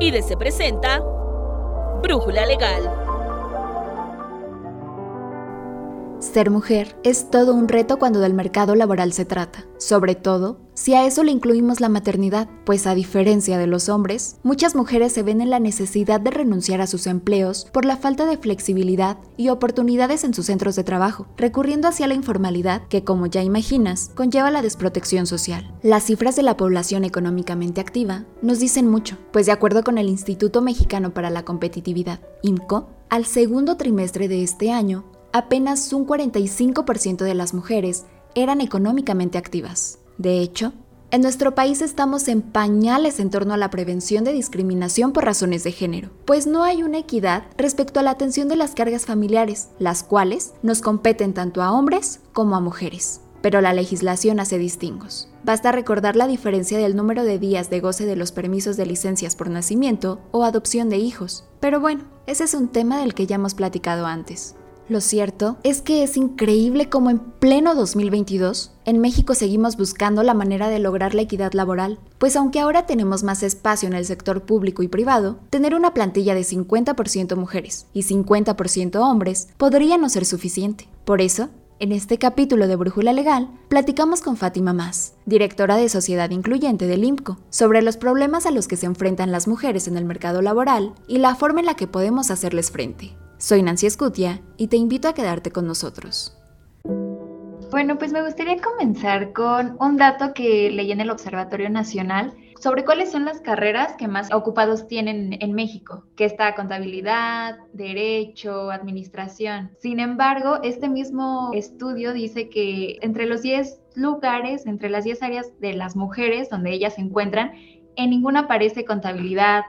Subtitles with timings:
[0.00, 1.00] y de Se Presenta
[2.02, 3.09] Brújula Legal.
[6.20, 10.94] Ser mujer es todo un reto cuando del mercado laboral se trata, sobre todo si
[10.94, 15.22] a eso le incluimos la maternidad, pues a diferencia de los hombres, muchas mujeres se
[15.22, 19.48] ven en la necesidad de renunciar a sus empleos por la falta de flexibilidad y
[19.48, 24.50] oportunidades en sus centros de trabajo, recurriendo hacia la informalidad que, como ya imaginas, conlleva
[24.50, 25.74] la desprotección social.
[25.82, 30.08] Las cifras de la población económicamente activa nos dicen mucho, pues de acuerdo con el
[30.08, 37.24] Instituto Mexicano para la Competitividad, IMCO, al segundo trimestre de este año, apenas un 45%
[37.24, 39.98] de las mujeres eran económicamente activas.
[40.18, 40.72] De hecho,
[41.12, 45.64] en nuestro país estamos en pañales en torno a la prevención de discriminación por razones
[45.64, 49.70] de género, pues no hay una equidad respecto a la atención de las cargas familiares,
[49.80, 53.22] las cuales nos competen tanto a hombres como a mujeres.
[53.42, 55.28] Pero la legislación hace distingos.
[55.42, 59.34] Basta recordar la diferencia del número de días de goce de los permisos de licencias
[59.34, 61.44] por nacimiento o adopción de hijos.
[61.58, 64.54] Pero bueno, ese es un tema del que ya hemos platicado antes.
[64.90, 70.34] Lo cierto es que es increíble cómo en pleno 2022 en México seguimos buscando la
[70.34, 74.42] manera de lograr la equidad laboral, pues aunque ahora tenemos más espacio en el sector
[74.42, 80.24] público y privado, tener una plantilla de 50% mujeres y 50% hombres podría no ser
[80.24, 80.88] suficiente.
[81.04, 86.30] Por eso, en este capítulo de Brújula Legal, platicamos con Fátima Más, directora de Sociedad
[86.30, 90.04] Incluyente del IMCO, sobre los problemas a los que se enfrentan las mujeres en el
[90.04, 93.14] mercado laboral y la forma en la que podemos hacerles frente.
[93.40, 96.36] Soy Nancy Escutia y te invito a quedarte con nosotros.
[97.70, 102.84] Bueno, pues me gustaría comenzar con un dato que leí en el Observatorio Nacional sobre
[102.84, 109.70] cuáles son las carreras que más ocupados tienen en México, que está contabilidad, derecho, administración.
[109.78, 115.58] Sin embargo, este mismo estudio dice que entre los 10 lugares, entre las 10 áreas
[115.60, 117.52] de las mujeres donde ellas se encuentran,
[117.96, 119.62] en ninguna aparece contabilidad,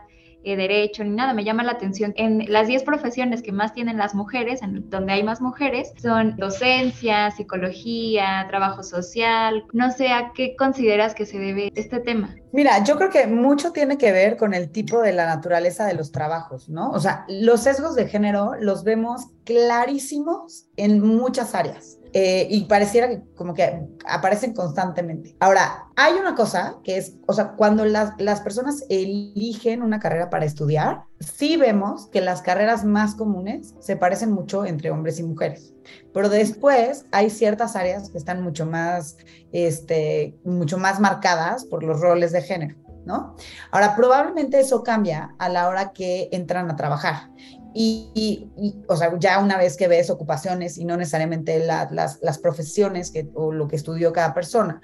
[0.44, 2.14] eh, derecho ni nada, me llama la atención.
[2.16, 7.32] En las 10 profesiones que más tienen las mujeres, donde hay más mujeres, son docencia,
[7.32, 9.66] psicología, trabajo social.
[9.74, 12.36] No sé a qué consideras que se debe este tema.
[12.52, 15.94] Mira, yo creo que mucho tiene que ver con el tipo de la naturaleza de
[15.94, 16.92] los trabajos, ¿no?
[16.92, 21.98] O sea, los sesgos de género los vemos clarísimos en muchas áreas.
[22.14, 25.36] Eh, y pareciera que como que aparecen constantemente.
[25.40, 30.30] Ahora, hay una cosa que es, o sea, cuando las, las personas eligen una carrera
[30.30, 35.24] para estudiar, sí vemos que las carreras más comunes se parecen mucho entre hombres y
[35.24, 35.74] mujeres,
[36.14, 39.16] pero después hay ciertas áreas que están mucho más,
[39.54, 42.76] este, mucho más marcadas por los roles de género.
[43.04, 43.36] ¿No?
[43.72, 47.32] Ahora, probablemente eso cambia a la hora que entran a trabajar.
[47.74, 48.50] Y,
[48.88, 53.30] o sea, ya una vez que ves ocupaciones y no necesariamente las, las, profesiones que,
[53.34, 54.82] o lo que estudió cada persona.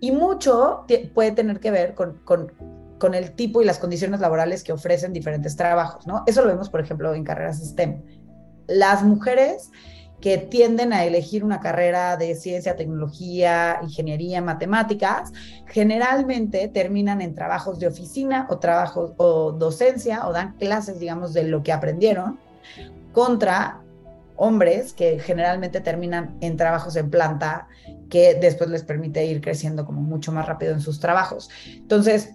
[0.00, 2.52] Y mucho puede tener que ver con, con,
[2.98, 6.24] con, el tipo y las condiciones laborales que ofrecen diferentes trabajos, ¿no?
[6.26, 8.02] Eso lo vemos, por ejemplo, en carreras STEM.
[8.66, 9.70] Las mujeres
[10.20, 15.32] que tienden a elegir una carrera de ciencia, tecnología, ingeniería, matemáticas,
[15.66, 21.44] generalmente terminan en trabajos de oficina o trabajos o docencia o dan clases, digamos, de
[21.44, 22.38] lo que aprendieron
[23.12, 23.80] contra
[24.36, 27.68] hombres que generalmente terminan en trabajos en planta
[28.10, 31.48] que después les permite ir creciendo como mucho más rápido en sus trabajos.
[31.74, 32.34] Entonces,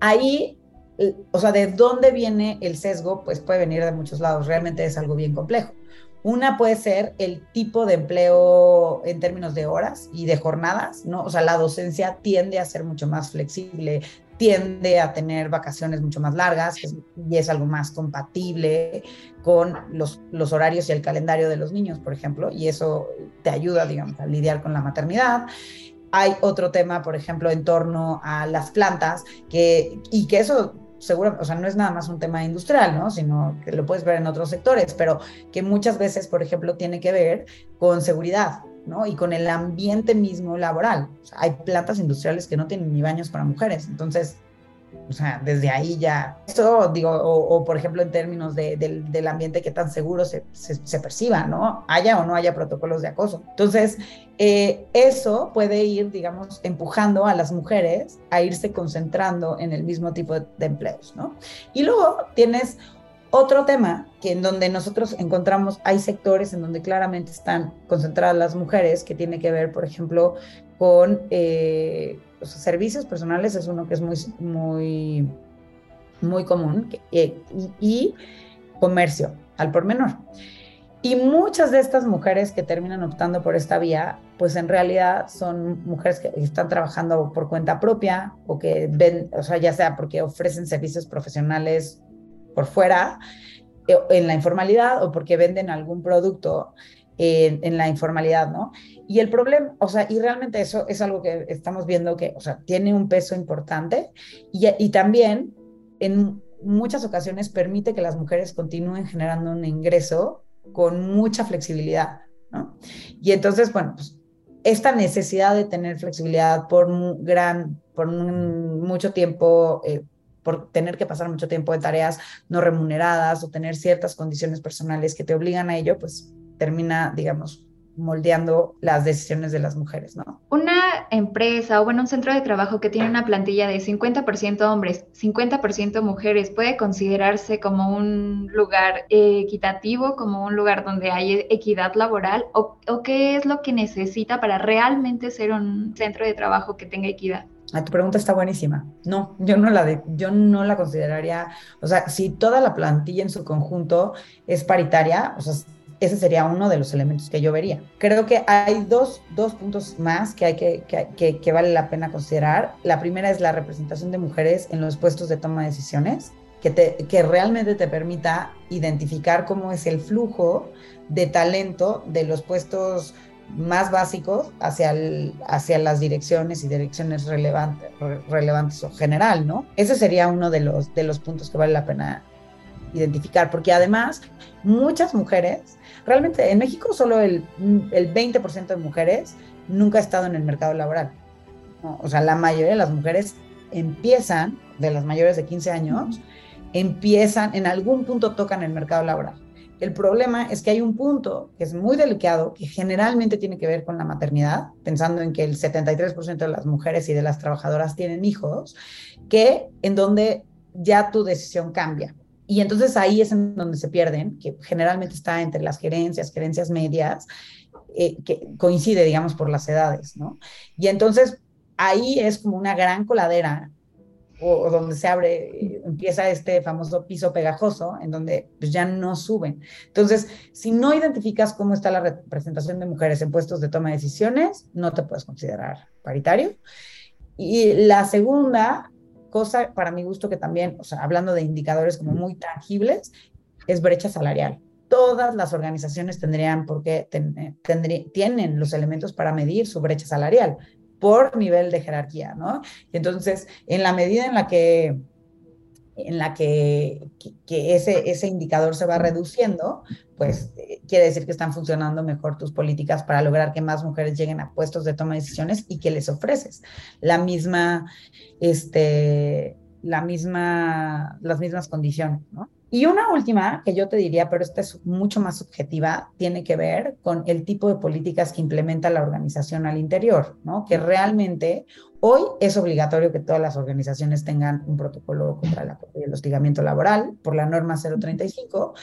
[0.00, 0.58] ahí
[1.32, 4.96] o sea, de dónde viene el sesgo, pues puede venir de muchos lados, realmente es
[4.96, 5.72] algo bien complejo.
[6.24, 11.22] Una puede ser el tipo de empleo en términos de horas y de jornadas, ¿no?
[11.22, 14.00] O sea, la docencia tiende a ser mucho más flexible,
[14.38, 19.02] tiende a tener vacaciones mucho más largas y es algo más compatible
[19.42, 23.06] con los, los horarios y el calendario de los niños, por ejemplo, y eso
[23.42, 25.46] te ayuda, digamos, a lidiar con la maternidad.
[26.10, 31.36] Hay otro tema, por ejemplo, en torno a las plantas, que, y que eso seguro,
[31.38, 33.10] o sea, no es nada más un tema industrial, ¿no?
[33.10, 35.20] Sino que lo puedes ver en otros sectores, pero
[35.52, 37.46] que muchas veces, por ejemplo, tiene que ver
[37.78, 39.06] con seguridad, ¿no?
[39.06, 41.08] Y con el ambiente mismo laboral.
[41.36, 44.36] hay plantas industriales que no tienen ni baños para mujeres, entonces
[45.08, 49.70] o sea, desde ahí ya, eso digo, o, por ejemplo en términos del ambiente que
[49.70, 51.84] tan seguro se, se, perciba, ¿no?
[51.88, 53.42] Haya o no haya protocolos de acoso.
[53.50, 53.98] Entonces,
[54.38, 60.12] eh, eso puede ir, digamos, empujando a las mujeres a irse concentrando en el mismo
[60.12, 61.34] tipo de, de empleos, ¿no?
[61.72, 62.78] Y luego tienes
[63.36, 68.54] otro tema que en donde nosotros encontramos, hay sectores en donde claramente están concentradas las
[68.54, 70.36] mujeres, que tiene que ver, por ejemplo,
[70.78, 75.28] con eh, los servicios personales, es uno que es muy, muy,
[76.20, 77.40] muy común, eh,
[77.80, 78.14] y,
[78.80, 80.10] comercio al por menor.
[81.00, 85.84] Y muchas de estas mujeres que terminan optando por esta vía pues en realidad son
[85.84, 90.22] mujeres que están trabajando por cuenta propia o que ven, o sea, ya sea porque
[90.22, 92.02] ofrecen servicios profesionales
[92.54, 93.18] por fuera,
[93.86, 96.74] eh, en la informalidad o porque venden algún producto
[97.18, 98.72] en, en, la informalidad, ¿no?
[99.06, 102.40] Y el problema, o sea, y realmente eso es algo que estamos viendo que, o
[102.40, 104.10] sea, tiene un peso importante
[104.52, 105.54] y, y también
[106.00, 112.20] en muchas ocasiones permite que las mujeres continúen generando un ingreso con mucha flexibilidad,
[112.50, 112.76] ¿no?
[113.20, 114.18] Y entonces, bueno, pues
[114.64, 120.02] esta necesidad de tener flexibilidad por un gran, por un, mucho tiempo, eh,
[120.42, 122.18] por tener que pasar mucho tiempo en tareas
[122.48, 126.32] no remuneradas o tener ciertas condiciones personales que te obligan a ello, pues
[126.64, 127.62] termina, digamos,
[127.96, 130.40] moldeando las decisiones de las mujeres, ¿no?
[130.48, 135.04] Una empresa o bueno, un centro de trabajo que tiene una plantilla de 50% hombres,
[135.12, 142.46] 50% mujeres, puede considerarse como un lugar equitativo, como un lugar donde hay equidad laboral
[142.54, 146.86] o, o qué es lo que necesita para realmente ser un centro de trabajo que
[146.86, 147.44] tenga equidad?
[147.72, 148.86] Ah, tu pregunta está buenísima.
[149.04, 151.48] No, yo no la de, yo no la consideraría,
[151.80, 154.14] o sea, si toda la plantilla en su conjunto
[154.46, 155.54] es paritaria, o sea,
[156.04, 157.82] ese sería uno de los elementos que yo vería.
[157.98, 160.84] Creo que hay dos, dos puntos más que, hay que,
[161.16, 162.74] que, que, vale la pena considerar.
[162.82, 166.70] La primera es la representación de mujeres en los puestos de toma de decisiones, que,
[166.70, 170.70] te, que realmente te permita identificar cómo es el flujo
[171.08, 173.14] de talento de los puestos
[173.50, 177.90] más básicos hacia, el, hacia las direcciones y direcciones relevantes,
[178.28, 179.66] relevantes o general, ¿no?
[179.76, 182.24] Ese sería uno de los, de los puntos que vale la pena
[182.94, 184.22] identificar, porque además
[184.62, 187.44] muchas mujeres, realmente en México solo el,
[187.92, 189.34] el 20% de mujeres
[189.68, 191.12] nunca ha estado en el mercado laboral.
[191.82, 191.98] ¿no?
[192.02, 193.34] O sea, la mayoría de las mujeres
[193.70, 196.20] empiezan, de las mayores de 15 años,
[196.72, 199.44] empiezan, en algún punto tocan el mercado laboral.
[199.80, 203.66] El problema es que hay un punto que es muy delicado, que generalmente tiene que
[203.66, 207.38] ver con la maternidad, pensando en que el 73% de las mujeres y de las
[207.38, 208.76] trabajadoras tienen hijos,
[209.28, 210.44] que en donde
[210.74, 212.14] ya tu decisión cambia.
[212.46, 216.70] Y entonces ahí es en donde se pierden, que generalmente está entre las gerencias, gerencias
[216.70, 217.26] medias,
[217.94, 220.38] eh, que coincide, digamos, por las edades, ¿no?
[220.76, 221.38] Y entonces
[221.76, 223.70] ahí es como una gran coladera
[224.40, 229.16] o, donde se abre, eh, empieza este famoso piso pegajoso, en donde pues, ya no
[229.16, 229.60] suben.
[229.86, 233.96] Entonces, si no identificas cómo está la representación de mujeres en puestos de toma de
[233.96, 236.56] decisiones, no te puedes considerar paritario.
[237.36, 238.90] Y la segunda
[239.34, 243.10] cosa para mi gusto que también, o sea, hablando de indicadores como muy tangibles,
[243.66, 244.60] es brecha salarial.
[244.86, 250.56] Todas las organizaciones tendrían porque eh, tienen los elementos para medir su brecha salarial
[251.00, 252.62] por nivel de jerarquía, ¿no?
[252.92, 255.00] Entonces, en la medida en la que
[255.96, 257.10] en la que,
[257.48, 259.84] ese indicador se va reduciendo,
[260.16, 264.18] pues eh, quiere decir que están funcionando mejor tus políticas para lograr que más mujeres
[264.18, 266.62] lleguen a puestos de toma de decisiones y que les ofreces
[267.00, 267.90] la misma,
[268.40, 272.48] este, la misma, las mismas condiciones, ¿no?
[272.74, 276.56] Y una última que yo te diría, pero esta es mucho más subjetiva, tiene que
[276.56, 280.64] ver con el tipo de políticas que implementa la organización al interior, ¿no?
[280.64, 281.66] Que realmente
[282.00, 287.36] hoy es obligatorio que todas las organizaciones tengan un protocolo contra el hostigamiento laboral por
[287.36, 288.74] la norma 035,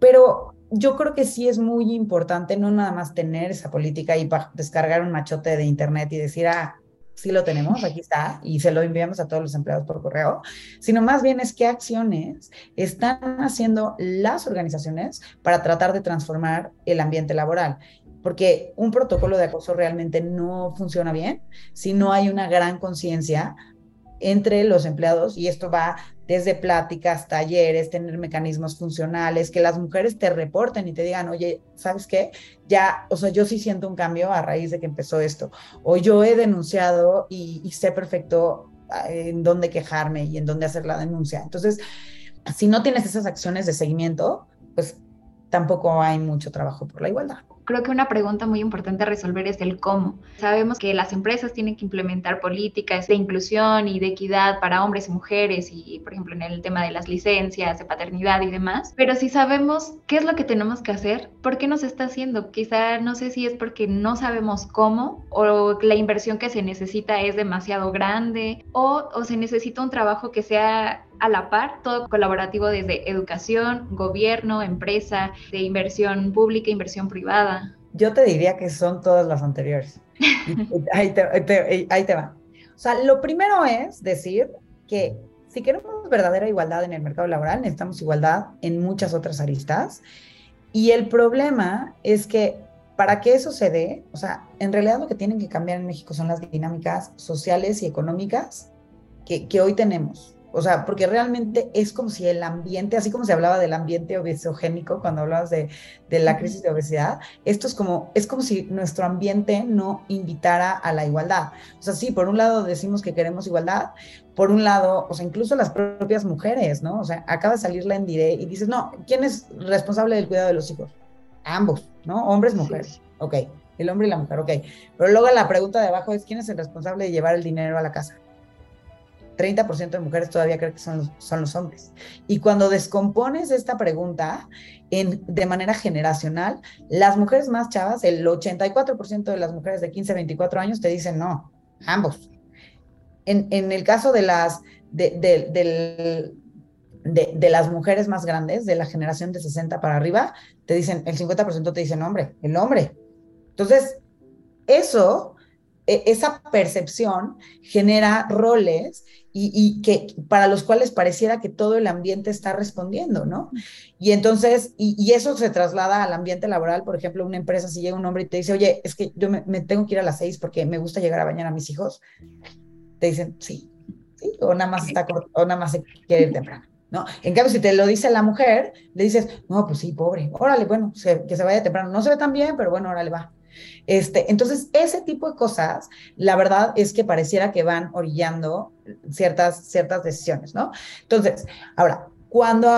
[0.00, 4.28] pero yo creo que sí es muy importante no nada más tener esa política y
[4.54, 6.80] descargar un machote de internet y decir, ah,
[7.16, 10.42] sí lo tenemos, aquí está, y se lo enviamos a todos los empleados por correo,
[10.80, 17.00] sino más bien es qué acciones están haciendo las organizaciones para tratar de transformar el
[17.00, 17.78] ambiente laboral.
[18.22, 23.56] Porque un protocolo de acoso realmente no funciona bien si no hay una gran conciencia
[24.20, 30.18] entre los empleados y esto va desde pláticas, talleres, tener mecanismos funcionales, que las mujeres
[30.18, 32.30] te reporten y te digan, oye, ¿sabes qué?
[32.66, 35.50] Ya, o sea, yo sí siento un cambio a raíz de que empezó esto,
[35.82, 40.66] o yo he denunciado y, y sé perfecto ah, en dónde quejarme y en dónde
[40.66, 41.42] hacer la denuncia.
[41.42, 41.78] Entonces,
[42.56, 44.96] si no tienes esas acciones de seguimiento, pues
[45.50, 49.46] tampoco hay mucho trabajo por la igualdad creo que una pregunta muy importante a resolver
[49.46, 50.18] es el cómo.
[50.38, 55.08] Sabemos que las empresas tienen que implementar políticas de inclusión y de equidad para hombres
[55.08, 58.94] y mujeres y, por ejemplo, en el tema de las licencias de paternidad y demás,
[58.96, 62.04] pero si sabemos qué es lo que tenemos que hacer, ¿por qué no se está
[62.04, 62.50] haciendo?
[62.50, 67.20] Quizá no sé si es porque no sabemos cómo o la inversión que se necesita
[67.20, 72.08] es demasiado grande o, o se necesita un trabajo que sea a la par, todo
[72.08, 77.74] colaborativo desde educación, gobierno, empresa, de inversión pública, inversión privada.
[77.92, 80.00] Yo te diría que son todas las anteriores.
[80.92, 82.34] ahí, te, ahí te va.
[82.74, 84.50] O sea, lo primero es decir
[84.86, 85.16] que
[85.48, 90.02] si queremos verdadera igualdad en el mercado laboral, necesitamos igualdad en muchas otras aristas.
[90.72, 92.58] Y el problema es que
[92.96, 95.86] para que eso se dé, o sea, en realidad lo que tienen que cambiar en
[95.86, 98.70] México son las dinámicas sociales y económicas
[99.24, 100.35] que, que hoy tenemos.
[100.56, 104.16] O sea, porque realmente es como si el ambiente, así como se hablaba del ambiente
[104.16, 105.68] obesogénico cuando hablabas de,
[106.08, 110.72] de, la crisis de obesidad, esto es como, es como si nuestro ambiente no invitara
[110.72, 111.52] a la igualdad.
[111.78, 113.90] O sea, sí, por un lado decimos que queremos igualdad,
[114.34, 117.00] por un lado, o sea, incluso las propias mujeres, ¿no?
[117.00, 120.48] O sea, acaba de salir la Endire y dices, no, ¿quién es responsable del cuidado
[120.48, 120.90] de los hijos?
[121.44, 122.26] Ambos, ¿no?
[122.28, 123.02] Hombres, mujeres.
[123.18, 123.34] Ok,
[123.76, 124.50] el hombre y la mujer, ok.
[124.96, 127.76] Pero luego la pregunta de abajo es, ¿quién es el responsable de llevar el dinero
[127.76, 128.14] a la casa?
[129.36, 131.92] 30% de mujeres todavía creen que son los, son los hombres.
[132.26, 134.48] Y cuando descompones esta pregunta
[134.90, 140.12] en, de manera generacional, las mujeres más chavas, el 84% de las mujeres de 15
[140.12, 141.52] a 24 años te dicen no,
[141.86, 142.30] ambos.
[143.24, 144.60] En, en el caso de las,
[144.92, 150.34] de, de, de, de, las mujeres más grandes, de la generación de 60 para arriba,
[150.64, 152.96] te dicen, el 50% te dicen hombre, el hombre.
[153.50, 153.98] Entonces,
[154.66, 155.36] eso,
[155.86, 159.04] e, esa percepción genera roles
[159.38, 163.50] y, que para los cuales pareciera que todo el ambiente está respondiendo, ¿no?
[163.98, 167.96] Y entonces, y, eso se traslada al ambiente laboral, por ejemplo, una empresa, si llega
[167.96, 170.18] un hombre y te dice, oye, es que yo me, tengo que ir a las
[170.18, 172.00] seis porque me gusta llegar a bañar a mis hijos,
[172.98, 173.70] te dicen, sí,
[174.14, 176.64] sí, o nada más está o nada más se quiere ir temprano.
[176.88, 177.04] ¿No?
[177.24, 180.64] En cambio, si te lo dice la mujer, le dices, no, pues sí, pobre, órale,
[180.66, 181.90] bueno, que se vaya temprano.
[181.90, 183.32] No se ve tan bien, pero bueno, órale, va.
[183.88, 188.72] Este, entonces, ese tipo de cosas, la verdad es que pareciera que van orillando
[189.10, 190.72] ciertas, ciertas decisiones, ¿no?
[191.02, 192.68] Entonces, ahora, cuando,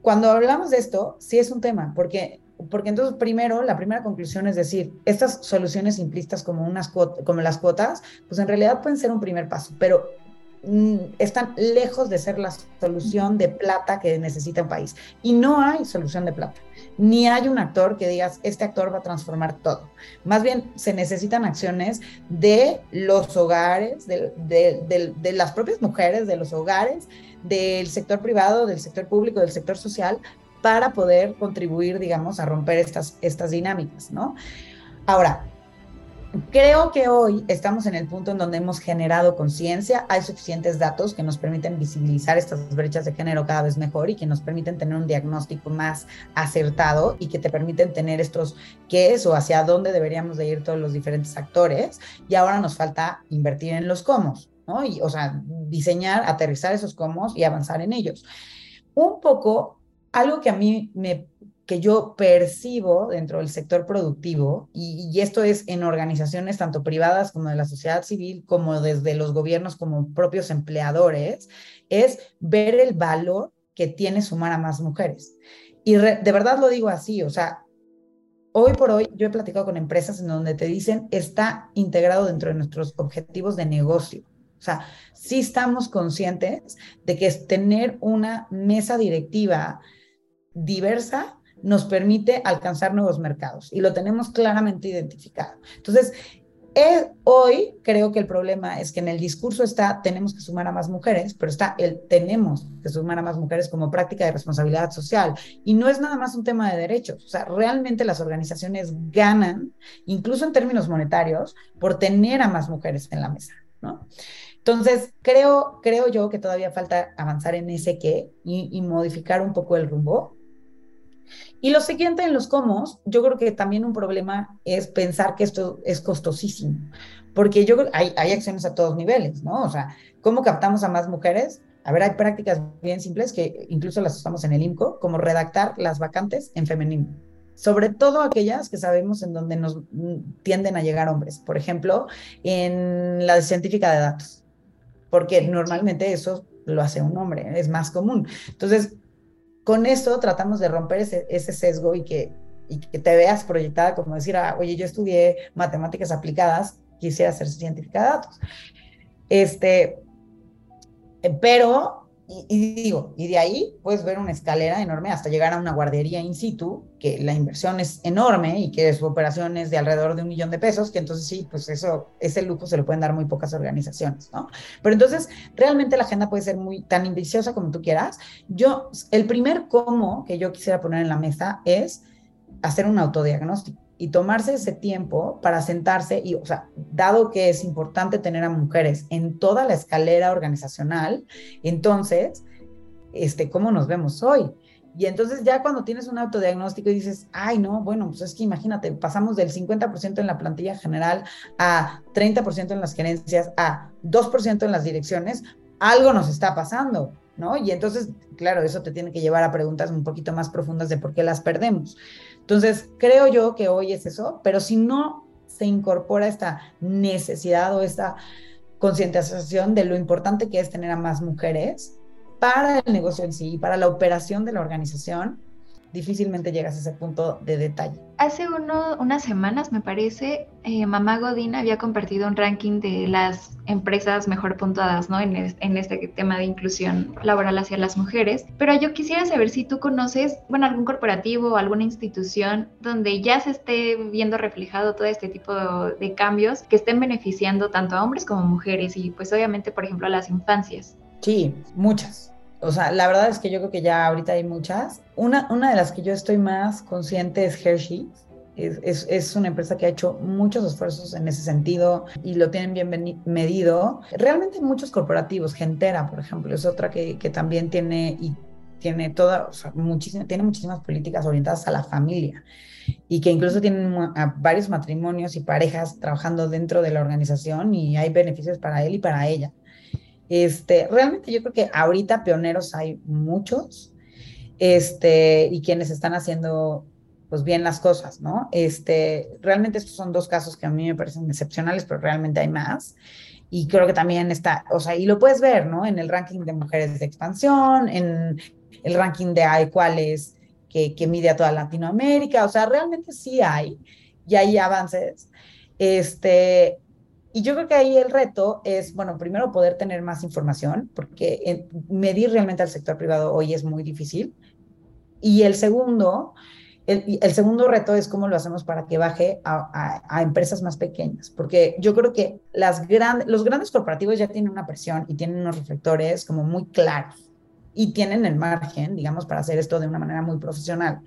[0.00, 2.40] cuando hablamos de esto, sí es un tema, porque
[2.70, 7.58] porque entonces primero, la primera conclusión es decir, estas soluciones simplistas como, unas como las
[7.58, 10.10] cuotas, pues en realidad pueden ser un primer paso, pero
[10.62, 14.94] mm, están lejos de ser la solución de plata que necesita un país.
[15.22, 16.60] Y no hay solución de plata
[17.02, 19.90] ni hay un actor que digas, este actor va a transformar todo.
[20.24, 26.52] Más bien se necesitan acciones de los hogares, de, de, las propias mujeres, de los
[26.52, 27.08] hogares,
[27.42, 30.20] del sector privado, del sector público, del sector social,
[30.62, 34.36] para poder contribuir, digamos, a romper estas, estas dinámicas, ¿no?
[35.04, 35.44] Ahora,
[36.50, 41.12] Creo que hoy estamos en el punto en donde hemos generado conciencia, hay suficientes datos
[41.12, 44.78] que nos permiten visibilizar estas brechas de género cada vez mejor y que nos permiten
[44.78, 48.56] tener un diagnóstico más acertado y que te permiten tener estos
[48.88, 52.00] qué es o hacia dónde deberíamos de ir todos los diferentes actores.
[52.30, 54.32] Y ahora nos falta invertir en los cómo,
[54.66, 54.86] ¿no?
[54.86, 58.24] Y, o sea, diseñar, aterrizar esos cómo y avanzar en ellos.
[58.94, 59.80] Un poco,
[60.12, 61.26] algo que a mí me
[61.72, 67.48] que yo percibo dentro del sector productivo, y, esto es en organizaciones tanto privadas como
[67.48, 71.48] de la sociedad civil, como desde los gobiernos como propios empleadores,
[71.88, 75.34] es ver el valor que tiene sumar a más mujeres.
[75.82, 77.64] Y de verdad lo digo así, o sea,
[78.52, 82.50] hoy por hoy yo he platicado con empresas en donde te dicen está integrado dentro
[82.50, 84.24] de nuestros objetivos de negocio.
[84.58, 86.76] O sea, sí estamos conscientes
[87.06, 89.80] de que es tener una mesa directiva
[90.52, 95.54] diversa nos permite alcanzar nuevos mercados y lo tenemos claramente identificado.
[95.76, 96.12] Entonces,
[96.74, 100.66] eh, hoy creo que el problema es que en el discurso está tenemos que sumar
[100.66, 104.32] a más mujeres, pero está el tenemos que sumar a más mujeres como práctica de
[104.32, 105.34] responsabilidad social.
[105.64, 107.24] Y no es nada más un tema de derechos.
[107.24, 109.74] O sea, realmente las organizaciones ganan,
[110.06, 114.06] incluso en términos monetarios, por tener a más mujeres en la mesa, ¿no?
[114.56, 119.52] Entonces, creo, creo yo que todavía falta avanzar en ese qué y, y modificar un
[119.52, 120.36] poco el rumbo
[121.62, 125.44] y lo siguiente en los cómo, yo creo que también un problema es pensar que
[125.44, 126.76] esto es costosísimo,
[127.34, 129.62] porque yo creo hay, hay acciones a todos niveles, ¿no?
[129.62, 131.62] O sea, ¿cómo captamos a más mujeres?
[131.84, 135.74] A ver, hay prácticas bien simples que incluso las usamos en el INCO, como redactar
[135.76, 137.06] las vacantes en femenino,
[137.54, 139.78] sobre todo aquellas que sabemos en donde nos
[140.42, 142.08] tienden a llegar hombres, por ejemplo,
[142.42, 144.42] en la científica de datos,
[145.10, 148.26] porque normalmente eso lo hace un hombre, es más común.
[148.48, 148.96] Entonces,
[149.64, 152.32] con eso tratamos de romper ese, sesgo y que,
[152.68, 157.48] y que te veas proyectada como decir, ah, oye, yo estudié matemáticas aplicadas, quisiera ser
[157.48, 158.40] científica de datos.
[159.28, 160.02] Este,
[161.40, 162.01] pero
[162.48, 166.20] y, digo, y de ahí puedes ver una escalera enorme hasta llegar a una guardería
[166.20, 170.22] in situ, que la inversión es enorme y que su operación es de alrededor de
[170.22, 173.12] un millón de pesos, que entonces sí, pues eso, ese lujo se lo pueden dar
[173.12, 174.48] muy pocas organizaciones, ¿no?
[174.82, 178.18] Pero entonces, realmente la agenda puede ser muy tan ambiciosa como tú quieras.
[178.48, 182.02] Yo, el primer cómo que yo quisiera poner en la mesa es
[182.62, 187.62] hacer un autodiagnóstico y tomarse ese tiempo para sentarse y, o sea, dado que es
[187.62, 191.24] importante tener a mujeres en toda la escalera organizacional,
[191.62, 192.42] entonces,
[193.12, 194.50] este, ¿cómo nos vemos hoy?
[194.98, 198.42] Y entonces ya cuando tienes un autodiagnóstico y dices, ay, no, bueno, pues es que
[198.42, 201.22] imagínate, pasamos del 50% en la plantilla general
[201.56, 205.44] a 30% en las gerencias, a 2% en las direcciones,
[205.78, 207.56] algo nos está pasando, ¿no?
[207.56, 210.98] Y entonces, claro, eso te tiene que llevar a preguntas un poquito más profundas de
[210.98, 211.96] por qué las perdemos.
[212.42, 217.82] Entonces, creo yo que hoy es eso, pero si no se incorpora esta necesidad o
[217.82, 218.16] esta
[218.78, 221.98] concientización de lo importante que es tener a más mujeres,
[222.40, 225.40] para el negocio en sí, para la operación de la organización,
[225.92, 228.00] difícilmente llegas a ese punto de detalle.
[228.18, 233.58] Hace uno, unas semanas, me parece, eh, Mamá Godín había compartido un ranking de las
[233.66, 235.20] empresas mejor puntuadas ¿no?
[235.20, 238.46] en, en, este tema de inclusión laboral hacia las mujeres.
[238.58, 243.40] Pero yo quisiera saber si tú conoces, bueno, algún corporativo o alguna institución donde ya
[243.40, 248.04] se esté viendo reflejado todo este tipo de, de cambios que estén beneficiando tanto a
[248.04, 250.96] hombres como mujeres y pues obviamente, por ejemplo, a las infancias.
[251.20, 252.31] Sí, muchas
[252.62, 255.02] o sea, la verdad es que yo creo que ya ahorita hay muchas.
[255.16, 258.08] Una, una de las que yo estoy más consciente es Hershey.
[258.54, 262.50] Es, es, es, una empresa que ha hecho muchos esfuerzos en ese sentido y lo
[262.50, 264.02] tienen bien medido.
[264.12, 268.36] Realmente muchos corporativos, Gentera, por ejemplo, es otra que, que también tiene y
[268.78, 272.44] tiene toda, o tiene muchísimas políticas orientadas a la familia
[273.08, 273.94] y que incluso tienen
[274.36, 278.98] varios matrimonios y parejas trabajando dentro de la organización y hay beneficios para él y
[278.98, 279.52] para ella.
[280.28, 283.92] Este, realmente yo creo que ahorita pioneros hay muchos,
[284.58, 286.86] este, y quienes están haciendo
[287.28, 288.48] pues bien las cosas, ¿no?
[288.52, 292.48] Este, realmente estos son dos casos que a mí me parecen excepcionales, pero realmente hay
[292.48, 292.94] más.
[293.48, 295.86] Y creo que también está, o sea, y lo puedes ver, ¿no?
[295.86, 298.38] En el ranking de mujeres de expansión, en
[298.82, 300.36] el ranking de hay cuáles
[300.68, 303.78] que, que mide a toda Latinoamérica, o sea, realmente sí hay,
[304.26, 305.28] y hay avances.
[305.78, 306.78] Este,
[307.32, 311.66] y yo creo que ahí el reto es, bueno, primero poder tener más información, porque
[311.88, 314.34] medir realmente al sector privado hoy es muy difícil.
[315.20, 316.34] Y el segundo,
[316.86, 320.76] el, el segundo reto es cómo lo hacemos para que baje a, a, empresas más
[320.76, 325.14] pequeñas, porque yo creo que las grandes, los grandes corporativos ya tienen una presión y
[325.14, 327.30] tienen unos reflectores como muy claros
[327.74, 331.00] y tienen el margen, digamos, para hacer esto de una manera muy profesional.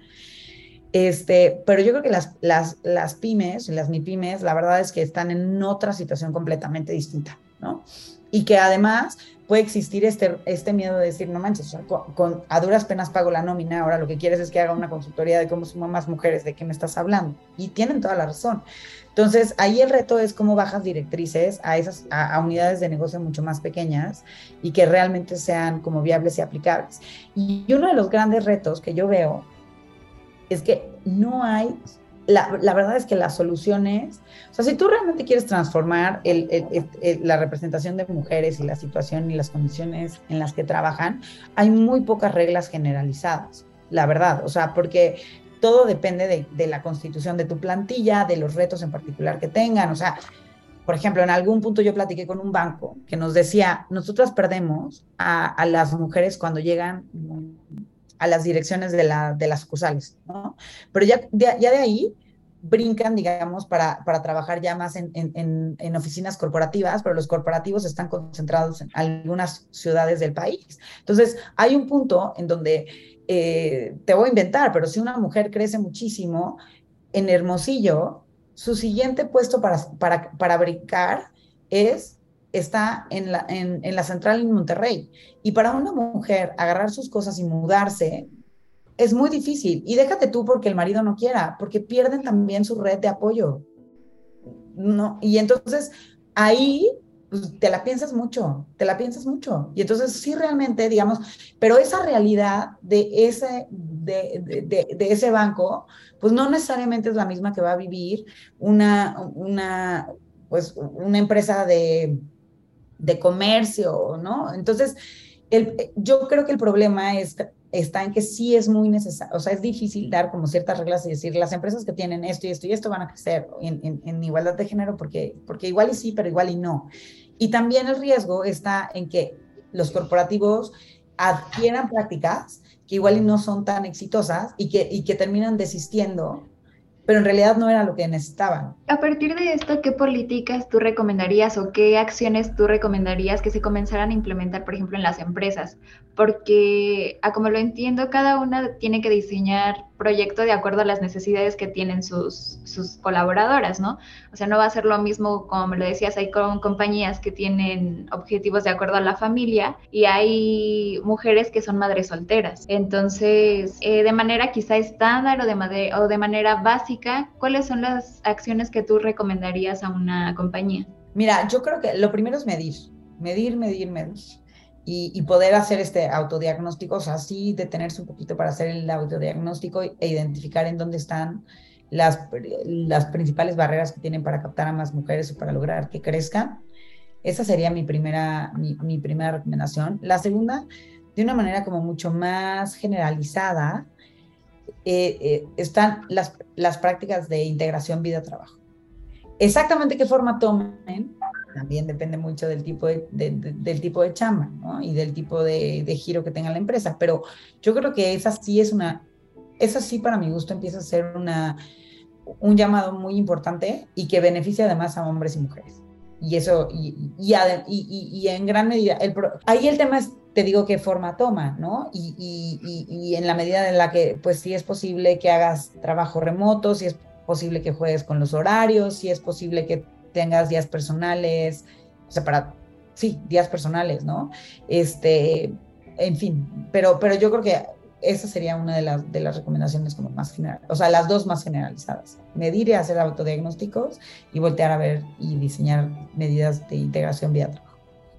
[0.96, 5.02] Este, pero yo creo que las, las, las pymes, las MIPYMES, la verdad es que
[5.02, 7.84] están en otra situación completamente distinta, ¿no?
[8.32, 11.76] Y que además puede existir este, este miedo de decir, no manches,
[12.16, 14.90] con, a duras penas pago la nómina, ahora lo que quieres es que haga una
[14.90, 17.36] consultoría de cómo sumo más mujeres, de qué me estás hablando.
[17.58, 18.64] Y tienen toda la razón.
[19.10, 23.44] Entonces, ahí el reto es cómo bajas directrices a esas a, unidades de negocio mucho
[23.44, 24.24] más pequeñas
[24.62, 27.02] y que realmente sean como viables y aplicables.
[27.36, 29.44] Y uno de los grandes retos que yo veo
[30.50, 31.76] es que no hay,
[32.28, 37.38] la, la, verdad es que las soluciones, o sea, si tú realmente quieres transformar la
[37.38, 41.22] representación de mujeres y la situación y las condiciones en las que trabajan,
[41.56, 45.22] hay muy pocas reglas generalizadas, la verdad, o sea, porque
[45.62, 49.48] todo depende de, de la constitución de tu plantilla, de los retos en particular que
[49.48, 50.18] tengan, o sea,
[50.86, 55.04] por ejemplo, en algún punto yo platiqué con un banco que nos decía, nosotras perdemos
[55.18, 57.06] a las mujeres cuando llegan
[58.20, 60.56] a las direcciones de, la, de las sucursales, ¿no?
[60.92, 62.16] Pero ya ya de ahí
[62.68, 67.86] brincan, digamos, para, para trabajar ya más en, en, en, oficinas corporativas, pero los corporativos
[67.86, 70.80] están concentrados en algunas ciudades del país.
[71.00, 72.88] Entonces, hay un punto en donde
[73.28, 76.58] eh, te voy a inventar, pero si una mujer crece muchísimo
[77.14, 78.24] en Hermosillo,
[78.56, 81.28] su siguiente puesto para, para, para brincar
[81.70, 82.15] es
[82.58, 85.12] está en la, en, la central en Monterrey.
[85.44, 88.30] Y para una mujer agarrar sus cosas y mudarse
[88.98, 89.84] es muy difícil.
[89.86, 93.62] Y déjate tú porque el marido no quiera, porque pierden también su red de apoyo.
[94.76, 95.92] No, y entonces
[96.34, 96.92] ahí
[97.30, 99.72] pues, te la piensas mucho, te la piensas mucho.
[99.76, 101.20] Y entonces sí realmente, digamos,
[101.60, 105.88] pero esa realidad de ese, de, de, ese banco,
[106.20, 108.26] pues no necesariamente es la misma que va a vivir
[108.60, 110.10] una, una,
[110.50, 112.20] pues, una empresa de
[113.06, 114.54] de comercio, ¿no?
[114.54, 114.96] Entonces,
[115.96, 117.36] yo creo que el problema es,
[117.72, 121.06] está en que sí es muy necesario, o sea, es difícil dar como ciertas reglas
[121.06, 124.02] y decir, las empresas que tienen esto y esto y esto van a crecer en,
[124.04, 126.90] en, igualdad de género, porque, porque igual y sí, pero igual y no.
[127.38, 129.38] Y también el riesgo está en que
[129.72, 130.72] los corporativos
[131.18, 136.44] adquieran prácticas que igual y no son tan exitosas y que, y que terminan desistiendo
[137.06, 138.76] pero en realidad no era lo que necesitaban.
[138.88, 143.62] A partir de esto, ¿qué políticas tú recomendarías o qué acciones tú recomendarías que se
[143.62, 145.78] comenzaran a implementar, por ejemplo, en las empresas?
[146.16, 151.02] Porque, a como lo entiendo, cada una tiene que diseñar proyecto de acuerdo a las
[151.02, 153.98] necesidades que tienen sus, sus colaboradoras, ¿no?
[154.34, 157.32] O sea, no va a ser lo mismo, como lo decías, hay con compañías que
[157.32, 162.66] tienen objetivos de acuerdo a la familia y hay mujeres que son madres solteras.
[162.68, 168.22] Entonces, eh, de manera quizá estándar o de, o de manera básica, ¿cuáles son las
[168.24, 170.86] acciones que tú recomendarías a una compañía?
[171.14, 172.76] Mira, yo creo que lo primero es medir,
[173.20, 174.45] medir, medir, medir
[174.88, 179.82] y, poder hacer este autodiagnóstico, o sea, sí detenerse un poquito para hacer el autodiagnóstico
[179.82, 181.44] e identificar en dónde están
[181.90, 182.20] las,
[182.66, 186.60] las principales barreras que tienen para captar a más mujeres o para lograr que crezcan.
[187.24, 190.00] Esa sería mi primera, mi, primera recomendación.
[190.04, 190.66] La segunda,
[191.16, 193.88] de una manera como mucho más generalizada,
[194.86, 198.60] eh, eh, están las, las prácticas de integración vida-trabajo.
[199.40, 201.18] Exactamente qué forma tomen,
[201.56, 204.82] también depende mucho del tipo de, del tipo de chamba ¿no?
[204.82, 206.98] y del tipo de, de, giro que tenga la empresa.
[207.00, 207.24] Pero
[207.62, 209.08] yo creo que esa sí es una,
[209.58, 211.56] esa sí para mi gusto empieza a ser una,
[212.42, 215.82] un llamado muy importante y que beneficia además a hombres y mujeres.
[216.20, 219.14] Y eso, y, y, y, en gran medida, el,
[219.46, 221.90] ahí el tema es, te digo, qué forma toma, ¿no?
[221.94, 226.76] Y, en la medida en la que, pues sí es posible que hagas trabajo remoto,
[226.76, 231.66] si es posible que juegues con los horarios, si es posible que tengas días personales,
[232.08, 232.54] o sea, para,
[232.94, 234.32] sí, días personales, ¿no?
[234.70, 235.54] Este,
[235.98, 237.66] en fin, pero, pero yo creo que
[238.02, 241.26] esa sería una de las, de las recomendaciones como más general, o sea, las dos
[241.26, 242.18] más generalizadas.
[242.34, 244.00] Medir y hacer autodiagnósticos
[244.32, 247.50] y voltear a ver y diseñar medidas de integración vía.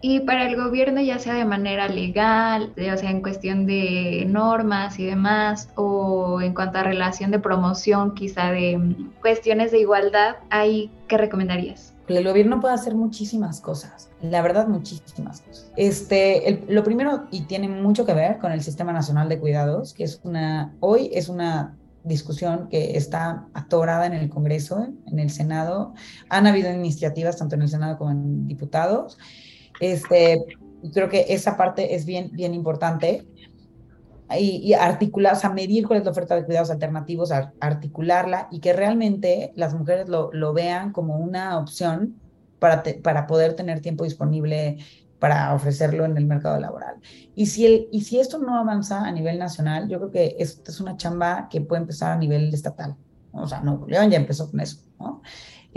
[0.09, 5.01] Y para el gobierno, ya sea de manera legal, o sea, en cuestión de normas
[5.01, 10.37] y demás, o en cuanto a relación de promoción, quizá de mm, cuestiones de igualdad,
[10.49, 11.92] ¿hay qué recomendarías?
[12.07, 15.73] El gobierno puede hacer muchísimas cosas, la verdad, muchísimas cosas.
[15.77, 20.05] Este, lo primero, y tiene mucho que ver con el Sistema Nacional de Cuidados, que
[20.05, 25.95] es una, hoy es una discusión que está atorada en el Congreso, en el Senado.
[26.29, 29.19] Han habido iniciativas tanto en el Senado como en diputados.
[29.81, 30.45] Este,
[30.93, 33.27] creo que esa parte es bien, bien importante.
[34.39, 38.59] Y, y, articular, o sea, medir cuál es la oferta de cuidados alternativos, articularla y
[38.59, 42.17] que realmente las mujeres lo, lo vean como una opción
[42.59, 44.79] para, para poder tener tiempo disponible
[45.19, 46.97] para ofrecerlo en el mercado laboral.
[47.35, 50.71] Y si, el, y si esto no avanza a nivel nacional, yo creo que esto
[50.71, 52.97] es una chamba que puede empezar a nivel estatal.
[53.33, 55.23] O sea, no, León ya empezó con eso, ¿no?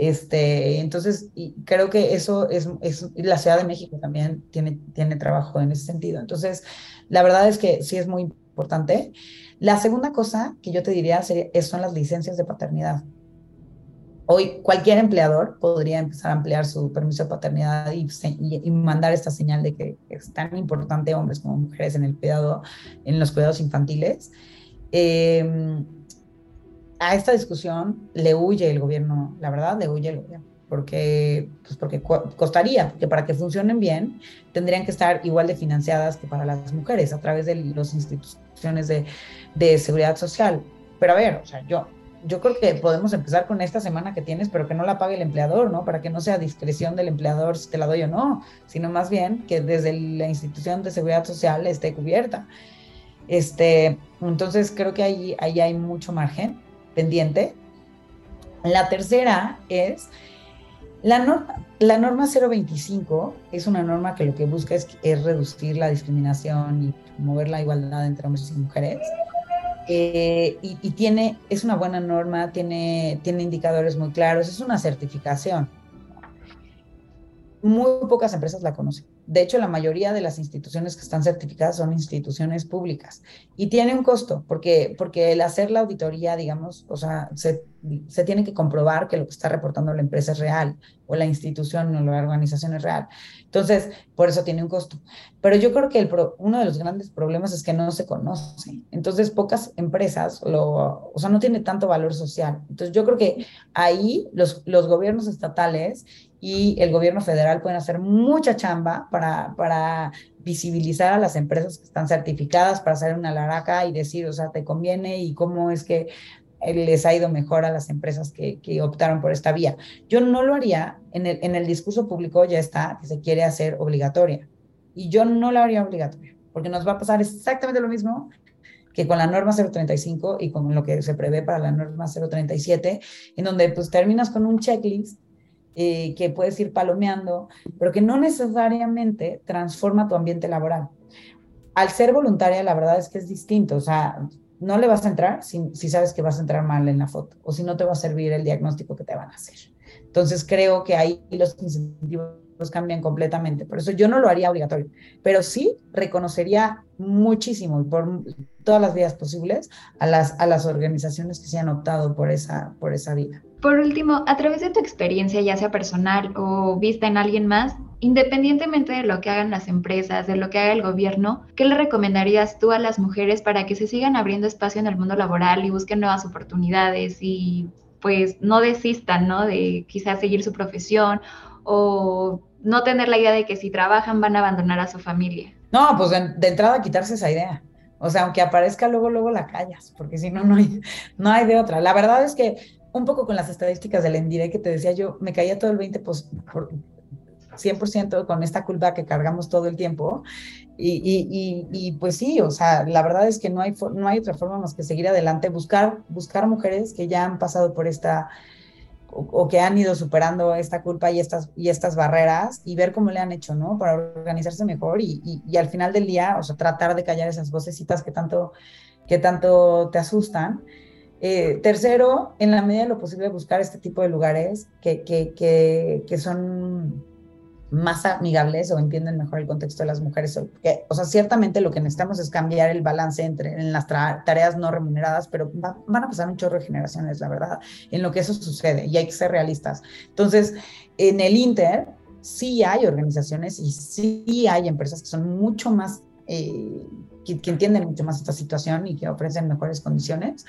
[0.00, 1.28] Este, entonces,
[1.66, 5.84] creo que eso es, es, la Ciudad de México también tiene, tiene trabajo en ese
[5.84, 6.20] sentido.
[6.20, 6.64] Entonces,
[7.10, 9.12] la verdad es que sí es muy importante.
[9.58, 13.04] La segunda cosa que yo te diría sería, son las licencias de paternidad.
[14.24, 18.08] Hoy cualquier empleador podría empezar a emplear su permiso de paternidad y,
[18.40, 22.62] y, mandar esta señal de que es tan importante hombres como mujeres en el cuidado,
[23.04, 24.32] en los cuidados infantiles.
[24.92, 25.84] Eh,
[27.00, 31.76] a esta discusión le huye el gobierno, la verdad, le huye el gobierno, porque, pues
[31.76, 34.20] porque costaría, que para que funcionen bien
[34.52, 38.86] tendrían que estar igual de financiadas que para las mujeres a través de las instituciones
[38.86, 39.06] de,
[39.54, 40.62] de seguridad social.
[41.00, 41.86] Pero a ver, o sea, yo,
[42.26, 45.14] yo creo que podemos empezar con esta semana que tienes, pero que no la pague
[45.14, 45.86] el empleador, ¿no?
[45.86, 49.08] Para que no sea discreción del empleador si te la doy o no, sino más
[49.08, 52.46] bien que desde la institución de seguridad social esté cubierta.
[53.26, 56.60] Este, entonces creo que ahí, ahí hay mucho margen
[58.64, 60.08] La tercera es
[61.02, 65.78] la norma, la norma 025 es una norma que lo que busca es, es reducir
[65.78, 68.98] la discriminación y promover la igualdad entre hombres y mujeres.
[69.88, 74.78] Eh, y, y, tiene, es una buena norma, tiene, tiene indicadores muy claros, es una
[74.78, 75.70] certificación.
[77.62, 79.06] Muy pocas empresas la conocen.
[79.30, 83.22] De hecho, la mayoría de las instituciones que están certificadas son instituciones públicas
[83.54, 87.62] y tiene un costo, porque, porque el hacer la auditoría, digamos, o sea, se,
[88.08, 91.26] se tiene que comprobar que lo que está reportando la empresa es real o la
[91.26, 93.06] institución o la organización es real.
[93.44, 95.00] Entonces, por eso tiene un costo.
[95.40, 98.80] Pero yo creo que el uno de los grandes problemas es que no se conoce.
[98.90, 102.62] Entonces, pocas empresas lo, o sea, no tiene tanto valor social.
[102.68, 106.04] Entonces, yo creo que ahí los, los gobiernos estatales
[106.40, 111.84] y el gobierno federal pueden hacer mucha chamba para, para visibilizar a las empresas que
[111.84, 115.84] están certificadas, para hacer una laraca y decir, o sea, te conviene y cómo es
[115.84, 116.08] que
[116.66, 119.76] les ha ido mejor a las empresas que, que optaron por esta vía.
[120.08, 123.44] Yo no lo haría, en el, en el discurso público ya está que se quiere
[123.44, 124.48] hacer obligatoria
[124.94, 128.30] y yo no la haría obligatoria, porque nos va a pasar exactamente lo mismo
[128.92, 133.00] que con la norma 035 y con lo que se prevé para la norma 037,
[133.36, 135.20] en donde pues terminas con un checklist
[135.74, 140.88] eh, que puedes ir palomeando, pero que no necesariamente transforma tu ambiente laboral.
[141.74, 144.28] Al ser voluntaria, la verdad es que es distinto, o sea,
[144.58, 147.08] no le vas a entrar si, si sabes que vas a entrar mal en la
[147.08, 149.56] foto o si no te va a servir el diagnóstico que te van a hacer.
[150.02, 153.64] Entonces creo que ahí los incentivos cambian completamente.
[153.64, 154.88] Por eso yo no lo haría obligatorio,
[155.22, 158.24] pero sí reconocería muchísimo por
[158.64, 162.74] todas las vías posibles a las, a las organizaciones que se han optado por esa,
[162.78, 163.42] por esa vida.
[163.60, 167.76] Por último, a través de tu experiencia, ya sea personal o vista en alguien más,
[168.00, 171.76] independientemente de lo que hagan las empresas, de lo que haga el gobierno, ¿qué le
[171.76, 175.64] recomendarías tú a las mujeres para que se sigan abriendo espacio en el mundo laboral
[175.64, 177.68] y busquen nuevas oportunidades y
[178.00, 179.46] pues no desistan, ¿no?
[179.46, 181.20] De quizás seguir su profesión
[181.64, 185.52] o no tener la idea de que si trabajan van a abandonar a su familia.
[185.72, 187.62] No, pues de, entrada quitarse esa idea.
[187.98, 190.80] O sea, aunque aparezca luego, luego la callas, porque si no, no hay,
[191.18, 191.80] no hay de otra.
[191.80, 192.56] La verdad es que
[192.92, 195.76] un poco con las estadísticas del Endire que te decía yo, me caía todo el
[195.76, 196.16] 20 por,
[197.56, 200.22] 100% con esta culpa que cargamos todo el tiempo.
[200.76, 204.18] Y, y, y, pues sí, o sea, la verdad es que no hay, no hay
[204.18, 208.30] otra forma más que seguir adelante, buscar, buscar mujeres que ya han pasado por esta,
[209.12, 213.10] o, que han ido superando esta culpa y estas, y estas barreras y ver cómo
[213.10, 213.78] le han hecho, ¿no?
[213.78, 217.50] Para organizarse mejor y, y, al final del día, o sea, tratar de callar esas
[217.50, 218.52] vocecitas que tanto,
[219.08, 220.64] que tanto te asustan.
[221.20, 225.34] Eh, tercero, en la medida de lo posible, buscar este tipo de lugares que, que,
[225.34, 227.04] que, que son
[227.70, 230.38] más amigables o entienden mejor el contexto de las mujeres.
[230.88, 234.70] o sea, ciertamente lo que necesitamos es cambiar el balance entre en las tareas no
[234.70, 237.58] remuneradas, pero van a pasar un chorro de generaciones, la verdad,
[237.90, 239.82] en lo que eso sucede y hay que ser realistas.
[240.08, 240.54] Entonces,
[240.98, 241.88] en el Inter
[242.20, 246.86] sí hay organizaciones y sí hay empresas que son mucho más, eh,
[247.24, 250.44] que, entienden mucho más esta situación y que ofrecen mejores condiciones.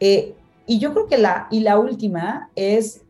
[0.00, 0.34] Eh,
[0.66, 3.02] y yo creo que la, y la última es...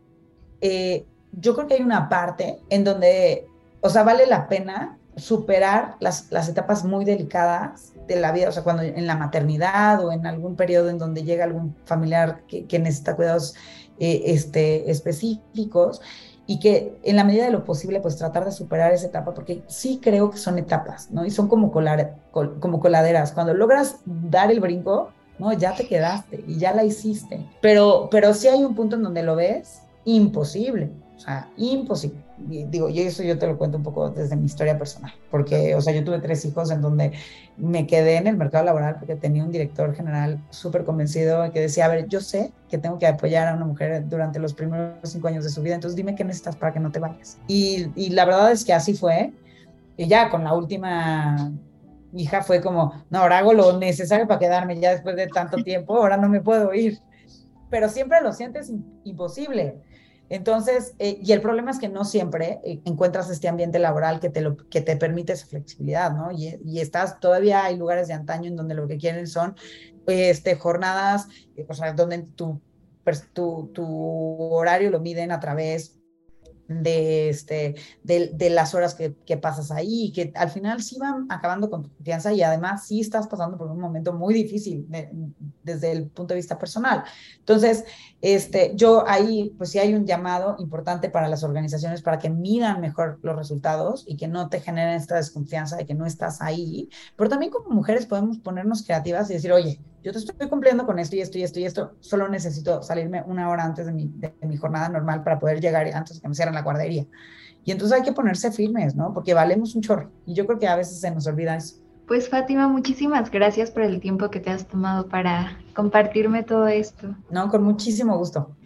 [0.60, 3.46] Eh, yo creo que hay una parte en donde,
[3.80, 8.52] o sea, vale la pena superar las, las etapas muy delicadas de la vida, o
[8.52, 12.64] sea, cuando en la maternidad o en algún periodo en donde llega algún familiar que,
[12.66, 13.54] que necesita cuidados
[13.98, 16.00] eh, este, específicos
[16.46, 19.62] y que en la medida de lo posible, pues tratar de superar esa etapa, porque
[19.68, 21.24] sí creo que son etapas, ¿no?
[21.24, 23.30] Y son como, colar, como coladeras.
[23.30, 25.52] Cuando logras dar el brinco, ¿no?
[25.52, 27.46] Ya te quedaste y ya la hiciste.
[27.60, 30.90] Pero, pero sí hay un punto en donde lo ves imposible.
[31.20, 32.16] O sea, imposible.
[32.38, 35.80] digo, y eso yo te lo cuento un poco desde mi historia personal, porque, o
[35.82, 37.12] sea, yo tuve tres hijos en donde
[37.58, 41.84] me quedé en el mercado laboral porque tenía un director general súper convencido que decía,
[41.84, 45.28] a ver, yo sé que tengo que apoyar a una mujer durante los primeros cinco
[45.28, 47.36] años de su vida, entonces dime qué necesitas para que no te vayas.
[47.46, 49.30] Y, y la verdad es que así fue.
[49.98, 51.52] Y ya con la última
[52.14, 55.98] hija fue como, no, ahora hago lo necesario para quedarme ya después de tanto tiempo,
[55.98, 56.98] ahora no me puedo ir.
[57.68, 58.72] Pero siempre lo sientes
[59.04, 59.82] imposible
[60.30, 64.30] entonces, eh, y el problema es que no siempre eh, encuentras este ambiente laboral que
[64.30, 66.30] te, lo, que te permite esa flexibilidad, ¿no?
[66.30, 69.56] Y, y, estás, todavía hay lugares de antaño en donde lo que quieren son
[70.06, 72.60] este, jornadas, eh, o sea, donde tu,
[73.32, 75.99] tu, tu horario lo miden a través
[76.70, 81.26] de, este, de, de las horas que, que, pasas ahí, que al final sí van
[81.28, 84.86] acabando con tu confianza y además sí estás pasando por un momento muy difícil
[85.64, 87.02] desde el punto de vista personal.
[87.40, 87.84] Entonces,
[88.20, 92.80] este, yo ahí, pues sí hay un llamado importante para las organizaciones para que midan
[92.80, 96.88] mejor los resultados y que no te generen esta desconfianza de que no estás ahí,
[97.16, 100.98] pero también como mujeres podemos ponernos creativas y decir, oye, yo te estoy cumpliendo con
[100.98, 104.10] esto y esto y esto y esto, solo necesito salirme una hora antes de mi,
[104.14, 107.06] de, mi jornada normal para poder llegar antes de que me cierren la guardería.
[107.64, 109.12] Y entonces hay que ponerse firmes, ¿no?
[109.12, 110.10] Porque valemos un chorro.
[110.24, 111.76] Y yo creo que a veces se nos olvida eso.
[112.06, 117.14] Pues Fátima, muchísimas gracias por el tiempo que te has tomado para compartirme todo esto.
[117.30, 118.56] No, con muchísimo gusto.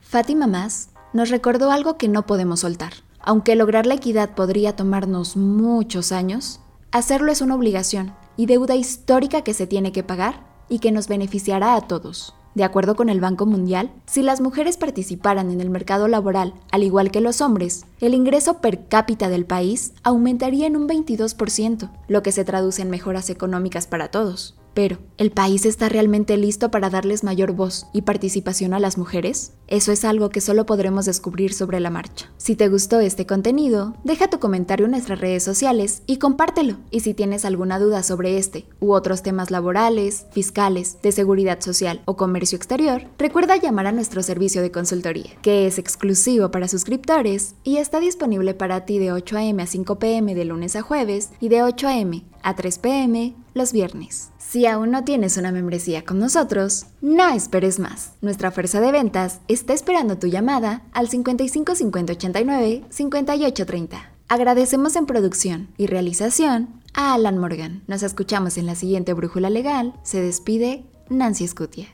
[0.00, 2.92] Fátima Más nos recordó algo que no podemos soltar.
[3.20, 9.42] Aunque lograr la equidad podría tomarnos muchos años, hacerlo es una obligación y deuda histórica
[9.42, 12.34] que se tiene que pagar y que nos beneficiará a todos.
[12.54, 16.82] De acuerdo con el Banco Mundial, si las mujeres participaran en el mercado laboral al
[16.82, 22.22] igual que los hombres, el ingreso per cápita del país aumentaría en un 22%, lo
[22.22, 24.56] que se traduce en mejoras económicas para todos.
[24.74, 29.52] Pero, ¿el país está realmente listo para darles mayor voz y participación a las mujeres?
[29.66, 32.30] Eso es algo que solo podremos descubrir sobre la marcha.
[32.36, 36.76] Si te gustó este contenido, deja tu comentario en nuestras redes sociales y compártelo.
[36.90, 42.02] Y si tienes alguna duda sobre este u otros temas laborales, fiscales, de seguridad social
[42.04, 47.54] o comercio exterior, recuerda llamar a nuestro servicio de consultoría, que es exclusivo para suscriptores
[47.64, 49.62] y está disponible para ti de 8 a.m.
[49.62, 50.34] a 5 p.m.
[50.34, 52.24] de lunes a jueves y de 8 a.m.
[52.42, 53.34] a 3 p.m.
[53.54, 54.30] los viernes.
[54.50, 58.14] Si aún no tienes una membresía con nosotros, no esperes más.
[58.20, 64.10] Nuestra fuerza de ventas está esperando tu llamada al 55 50 89 58 30.
[64.26, 67.84] Agradecemos en producción y realización a Alan Morgan.
[67.86, 69.94] Nos escuchamos en la siguiente Brújula Legal.
[70.02, 71.86] Se despide Nancy Scutia.